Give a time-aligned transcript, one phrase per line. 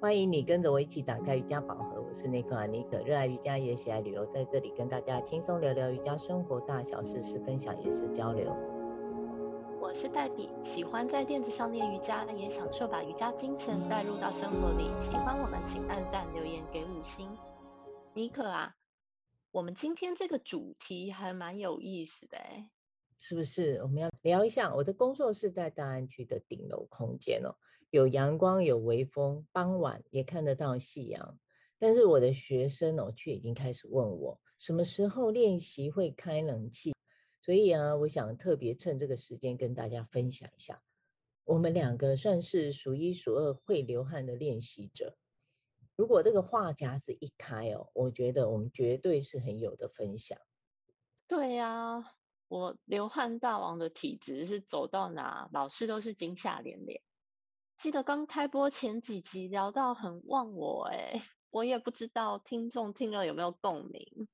[0.00, 8.50] 欢迎你跟着我一起打开瑜伽宝盒，我是内克阿尼克，热爱瑜伽也喜爱旅游，在这里跟大家轻松聊聊瑜伽生活大小事，是分享也是交流。
[9.78, 14.84] 我是黛比，喜欢在垫子上练瑜伽，也享受把瑜伽精神带入到生活里。
[14.98, 17.28] 喜欢我们请按赞留言给五星。
[18.14, 18.76] 尼克啊，
[19.50, 22.70] 我们今天这个主题还蛮有意思的哎，
[23.18, 23.76] 是不是？
[23.82, 27.52] 我们要聊一下，我的工作室在大安区的顶楼空间哦。
[27.90, 31.38] 有阳光，有微风，傍晚也看得到夕阳。
[31.78, 36.92] 但是我的学生哦，却已经开始问我什么时候练习会开冷气。
[37.42, 40.82] 所以啊，我想特别趁这个时间跟大家分享一下，
[41.44, 45.16] 我们两个算是数一数二会流汗的练习者。
[45.96, 50.38] 如果这个话匣子一开哦，我觉得我们绝对是很有的分享。
[51.26, 52.14] 对呀，
[52.46, 57.00] 我流汗大王的体质是走到哪老师都是惊吓连连。
[57.80, 64.28] 记得刚开播前几集聊到很忘我哎， 我也不知道听众听了有没有共鸣。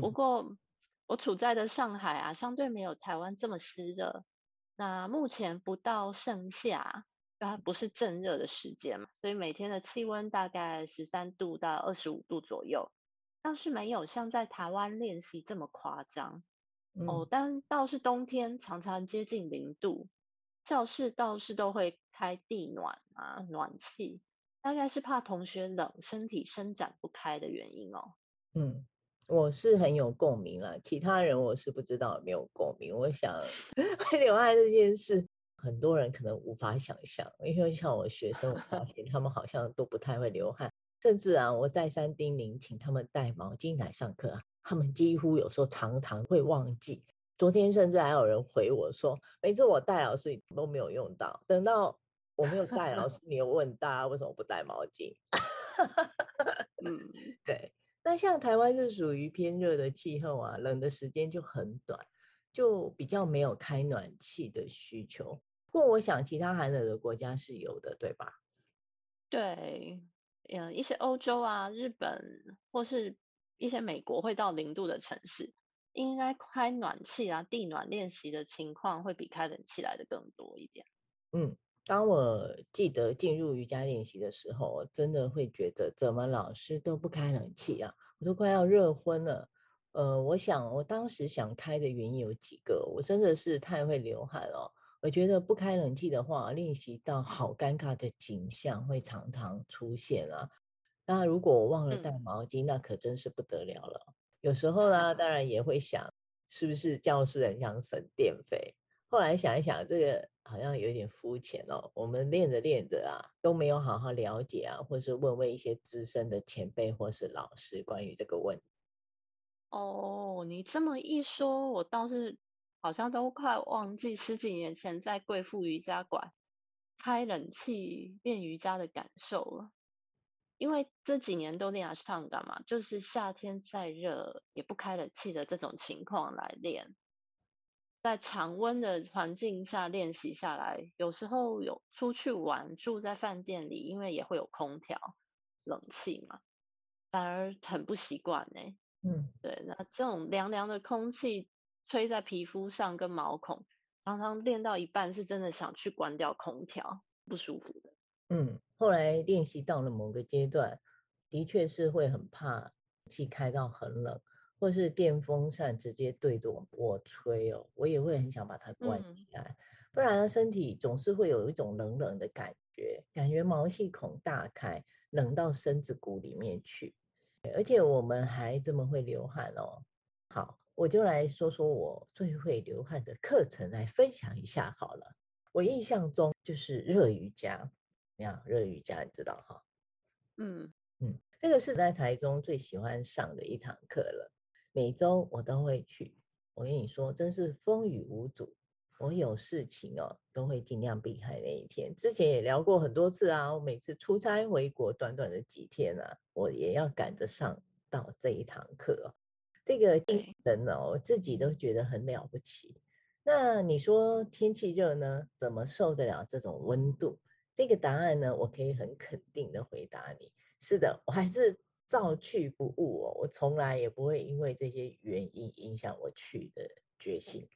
[0.00, 0.56] 不过
[1.06, 4.24] 我处在的上海啊，相对没有台湾这么湿热。
[4.76, 7.04] 那目前不到盛夏，
[7.40, 12.92] 它不是正热的时间嘛，所以每天的气温大概十三度到二十五度左右，
[13.42, 16.44] 倒是没有像在台湾练习这么夸张。
[17.08, 20.06] 哦，但倒是冬天常常接近零度。
[20.64, 24.20] 教室倒是都会开地暖啊，暖气，
[24.60, 28.14] 大概是怕同学冷，身体伸展不开的原因哦。
[28.54, 28.84] 嗯，
[29.28, 32.92] 我是很有共鸣了，其他人我是不知道有没有共鸣。
[32.92, 33.32] 我想
[34.10, 35.24] 会流汗这件事，
[35.58, 47.04] 很多人可能无法想象，因为像我学生，我发现他们好像都不太会流汗，甚至啊，我再三叮咛，请他们带毛巾来上课啊，他们几乎有时候常常会忘记。
[47.38, 51.96] 昨天甚至还有人回我说，每次我带老师都没有用到，等到
[52.38, 55.16] 我没有带老师，你有问大家为什么不带毛巾？
[56.86, 57.10] 嗯，
[57.44, 57.72] 对。
[58.04, 62.06] 那像台湾是属于偏热的气候啊，冷的时间就很短，
[62.52, 65.42] 就比较没有开暖气的需求。
[65.72, 68.40] 不过我想其他寒冷的国家是有的，对吧？
[69.28, 70.00] 对，
[70.48, 73.16] 嗯，一些欧洲啊、日本或是
[73.56, 75.52] 一些美国会到零度的城市。
[75.92, 80.86] 应该开暖气啊，地暖练习的情况会比开冷气来的更多一点。
[81.32, 81.56] 嗯，
[81.88, 89.48] 当我记得进入瑜伽练习的时候，我真的会觉得怎么老师都不开冷气啊，我都快要热昏了。
[89.92, 94.70] 呃，我想我当时想开的原因有几个，我真的是太会流汗了。
[95.00, 100.46] 我觉得不开冷气的话，练习到好尴尬的景象会常常出现啊。
[101.06, 104.12] 那如果我忘了带毛巾，嗯、那可真是不得了了。
[104.42, 106.12] 有时候呢，当然也会想，
[106.48, 108.74] 是不是教室很想省电费？
[109.08, 111.90] 后来想一想，这个好像有点肤浅哦。
[111.94, 118.64] 我们练着练着啊，都没有好好了解啊，或是问问一些资深的前辈或是老师关于这个问题。
[119.70, 122.38] 哦，你这么一说，我倒是
[122.80, 126.32] 好像都快忘记十几年前在贵妇瑜伽馆
[126.98, 129.70] 开冷气练瑜伽的感受了。
[130.56, 136.96] 因为这几年都练阿斯汤嘛，就是夏天再热也不开冷气的这种情况来练，
[138.02, 145.16] 在常温的环境下练习下来，有时候有出去玩，住在饭店里，因为也会有空调、
[145.64, 146.40] 冷气嘛，
[147.10, 148.60] 反而很不习惯呢。
[149.02, 151.48] 嗯，对，那这种凉凉的空气
[151.86, 153.66] 吹在皮肤上跟毛孔，
[154.04, 157.92] 常常练到一半是真的想去关掉空调，不舒服的。
[158.28, 160.80] 嗯，后来练习到了某个阶段，
[161.30, 162.72] 的确是会很怕
[163.10, 164.20] 气开到很冷，
[164.58, 169.56] 或是电风扇直接对着我吹哦，我也会很想把它关起来，嗯、
[169.92, 176.94] 不然身体总是会有一种冷冷的感觉，感觉毛细孔大开，冷到身子骨里面去。
[177.54, 179.82] 而且我们还这么会流汗哦。
[180.28, 185.14] 好，我就来说说我最会流汗的课程来分享一下好了。
[185.52, 187.70] 我印象中就是热瑜伽。
[188.16, 189.62] 呀，热瑜伽你知道哈？
[190.36, 194.32] 嗯嗯，这个是在台中最喜欢上的一堂课了，
[194.78, 196.14] 每周我都会去。
[196.54, 198.54] 我跟你说，真是风雨无阻。
[199.00, 201.92] 我有事情哦，都会尽量避开那一天。
[201.96, 207.60] 之前也聊过很多次啊，我每次出差回国，短短的几天啊，我也要赶着上
[207.90, 209.12] 到这一堂课。
[209.64, 212.80] 这个精神呢，我自己都觉得很了不起。
[213.24, 217.18] 那你说天气热呢，怎么受得了这种温度？
[217.56, 220.30] 这个答案呢，我可以很肯定的回答你，
[220.60, 226.68] 是的，我还是照去不误哦，我从来也不会因为这些原因影响我去的
[226.98, 227.48] 决心。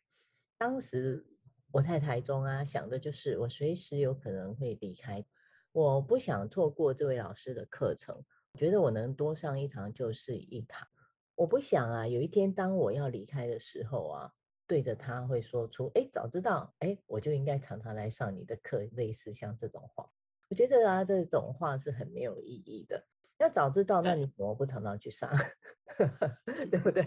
[0.58, 1.24] 当时
[1.70, 5.24] 我在台中啊，想的就是我随时有可能会离开，
[5.72, 10.88] 我不想错过这位老师的课程，我觉得我能多上一堂就是一堂。
[11.34, 14.32] 我不想啊，有一天当我要离开的时候啊，
[14.66, 20.10] 对着他会说出“哎，早知道，哎，我就应该常常来上你的课”，类似像这种话。
[20.48, 23.06] 我觉得啊，这种话是很没有意义的。
[23.42, 25.28] 要早知道，那你怎么不常常去上？
[26.70, 27.04] 对不对？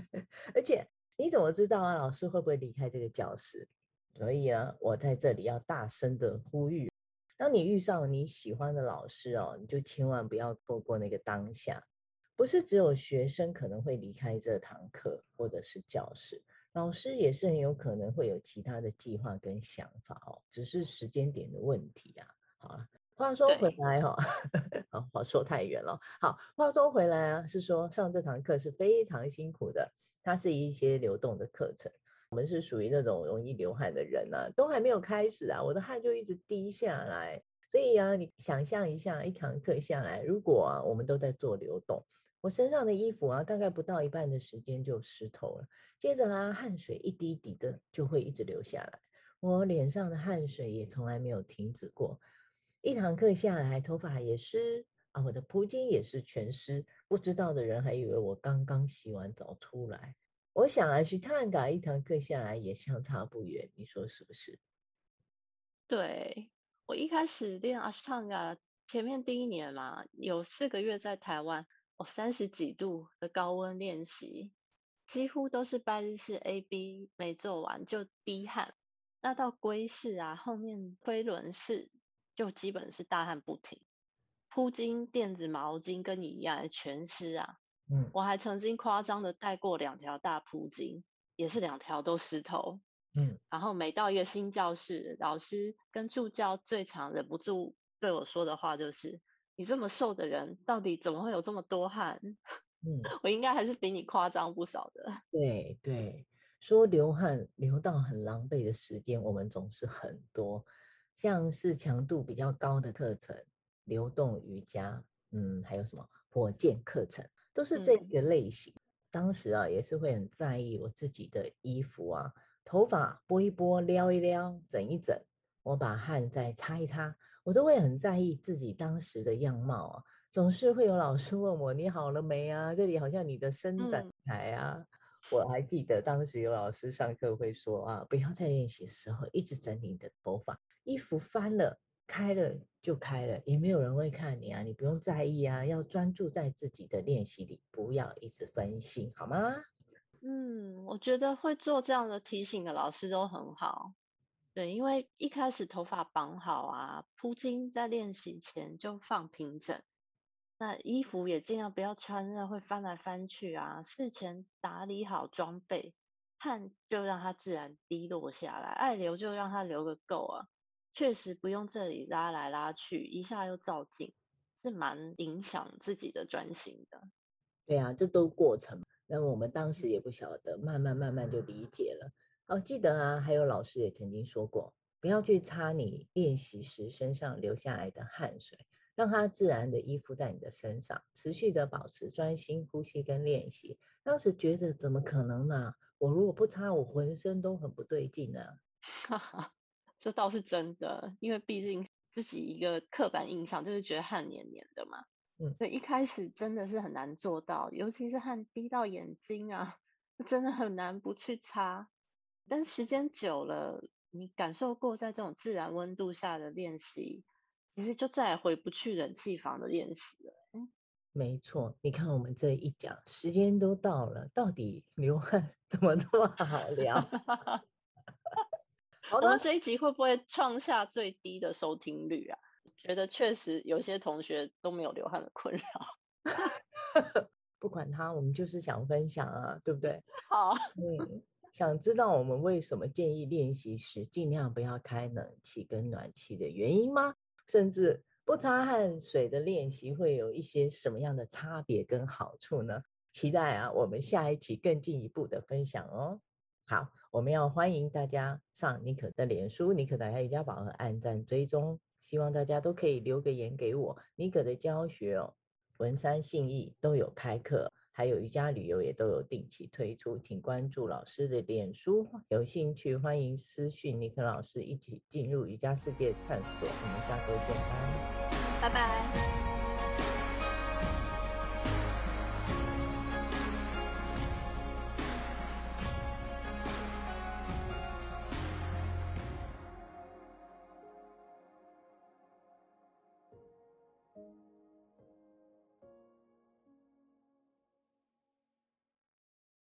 [0.54, 0.86] 而且
[1.16, 3.68] 你怎么知道啊，老师会不会离开这个教室？
[4.14, 6.90] 所以啊，我在这里要大声的呼吁：
[7.36, 11.84] 当你遇上你喜欢的老师哦，你就千万不要错过那个当下。
[12.36, 16.42] 不是只有学生可能会离开这堂课或者是教室，
[16.72, 22.26] 老师也是很有可能会有其他的计划跟想法哦，只是时间点的问题啊。
[22.56, 24.16] 好啊，话说回来哈、哦，
[24.94, 25.98] 啊好，说太远了。
[26.20, 29.92] 好，话说回来啊，是说上这堂课是非常辛苦的，
[30.22, 31.90] 它是一些流动的课程。
[32.30, 37.42] 我们是属于那种容易流汗的人呢、啊，都还没有开始啊，我的汗就一直滴下来。
[37.68, 42.04] 所以啊，你想象一下，一堂课下来，如果啊，我们都在做流动。
[42.40, 45.66] 我身上的衣服啊，大概不到一半的时间就湿透了。
[45.98, 49.00] 接着啊，汗水一滴滴的就会一直流下来。
[49.40, 52.20] 我脸上的汗水也从来没有停止过。
[52.84, 56.84] 一堂课下来，头发也湿啊，我的铺巾也是全湿。
[57.08, 60.14] 不知道的人还以为我刚刚洗完澡出来。
[60.52, 64.58] 我想啊，去探戈一堂课下来也相差不远，你说是不是？
[65.88, 66.50] 对，
[66.84, 71.66] 我一开始练阿斯汤加，前面第一年嘛，有四个月在台湾。
[71.96, 74.52] 我，三十几度的高温练习，
[75.06, 78.74] 几乎都是拜日式 A B 没做完就滴汗。
[79.22, 81.88] 那到龟式啊，后面推轮式
[82.34, 83.80] 就基本是大汗不停，
[84.48, 87.58] 铺巾、垫子、毛巾跟你一样全湿啊。
[87.90, 91.02] 嗯，我还曾经夸张的带过两条大铺巾，
[91.36, 92.80] 也是两条都湿透。
[93.14, 99.20] 嗯，然后每到一个新教室，老师跟助教最常忍不住对我说的话就是。
[99.56, 102.20] 你这么瘦的人，到底怎么会有这么多汗？
[102.84, 105.12] 嗯， 我应该还是比你夸张不少的。
[105.30, 106.26] 对对，
[106.58, 110.66] 说流汗流到很狼狈的时间，我们总是很多，
[111.16, 113.36] 像是强度比较高的课程，
[113.84, 118.72] 流动瑜伽，嗯，还有什么火箭课程，都是这个类型。
[118.76, 118.80] 嗯，
[119.10, 122.34] 当时啊，也是会很在意我自己的衣服啊，
[122.64, 125.18] 头发拨一拨，撩一撩，整一整，
[125.62, 127.16] 我把汗再擦一擦。
[127.44, 132.74] 我都会很在意自己当时的样貌啊，总是会有老师问我，你好了没啊？
[132.74, 134.78] 这里好像你的伸展台啊。
[134.78, 134.86] 嗯、
[135.30, 149.54] 我还记得当时有老师上课会说啊，不要在练习的时候一直整理你的头发，衣服翻了开了就开了，也没有人会看你啊，你不用在意啊，要专注在自己的练习里，不要一直分心，好吗？
[150.20, 153.92] 嗯，我觉得会做这样的提醒的老师都很好。
[154.52, 159.82] 对，因为一开始头发绑好啊，铺巾在练习前就放平整，
[160.64, 163.82] 那衣服也尽量不要穿那会翻来翻去啊。
[163.82, 165.92] 事前打理好装备，
[166.38, 170.48] 汗就让它自然滴落下来，爱流就让它流个够啊。
[170.94, 174.14] 确实不用这里拉来拉去，一下又照镜，
[174.62, 177.02] 是蛮影响自己的专心的。
[177.66, 182.10] 对啊，这都过程，那我们当时也不晓得，慢慢慢慢就理解了。
[182.46, 188.58] 哦，记得啊，还有老师也曾经说过，不要去擦你练习时身上流下来的汗水，
[188.94, 193.78] 让它自然的依附在你的身上，持续的保持专心呼吸跟练习。
[194.02, 195.74] 当时觉得怎么可能呢？
[195.98, 198.40] 我如果不擦，我浑身都很不对劲呢。
[199.06, 199.52] 哈哈，
[199.98, 205.04] 这倒是真的，因为毕竟自己一个刻板印象就是觉得汗黏黏的嘛。
[205.38, 209.78] 嗯，所以一开始真的是很难做到，尤其是汗滴到眼睛啊，
[210.28, 211.88] 真的很难不去擦。
[212.46, 217.24] 但时间久了，你感受过在这种自然温度下的练习，
[217.74, 220.32] 其实就再也回不去冷气房的练习了。
[220.52, 220.68] 嗯，
[221.12, 226.96] 没错，你看我们这一讲，时间都到了，到底流汗怎么这么好聊？
[229.12, 232.38] 我们这一集会不会创下最低的收听率啊？
[232.76, 235.62] 觉得确实有些同学都没有流汗的困扰。
[237.58, 240.02] 不管他，我们就是想分享啊，对不对？
[240.30, 241.22] 好，嗯。
[241.52, 247.14] 想知道我们为什么建议练习时尽量不要开冷气跟暖气的原因吗？
[247.46, 252.82] 甚至不擦汗水的练习会有一些什么样的差别跟好处呢？
[253.10, 256.20] 期待啊，我们下一期更进一步的分享哦。
[256.66, 263.98] 好，我们要欢迎大家上妮可的脸书，妮可打开瑜伽宝盒按赞追踪，希望大家都可以留个言给我。
[264.16, 265.34] 妮可的教学哦，
[265.76, 267.72] 文山信义都有开课。
[267.96, 276.68] 还有瑜伽旅游也都有定期推出，请关注老师的脸书，有兴趣欢迎私讯尼克老师一起进入瑜伽世界探索。
[276.68, 277.56] 我们下周见，
[278.60, 279.43] 拜拜。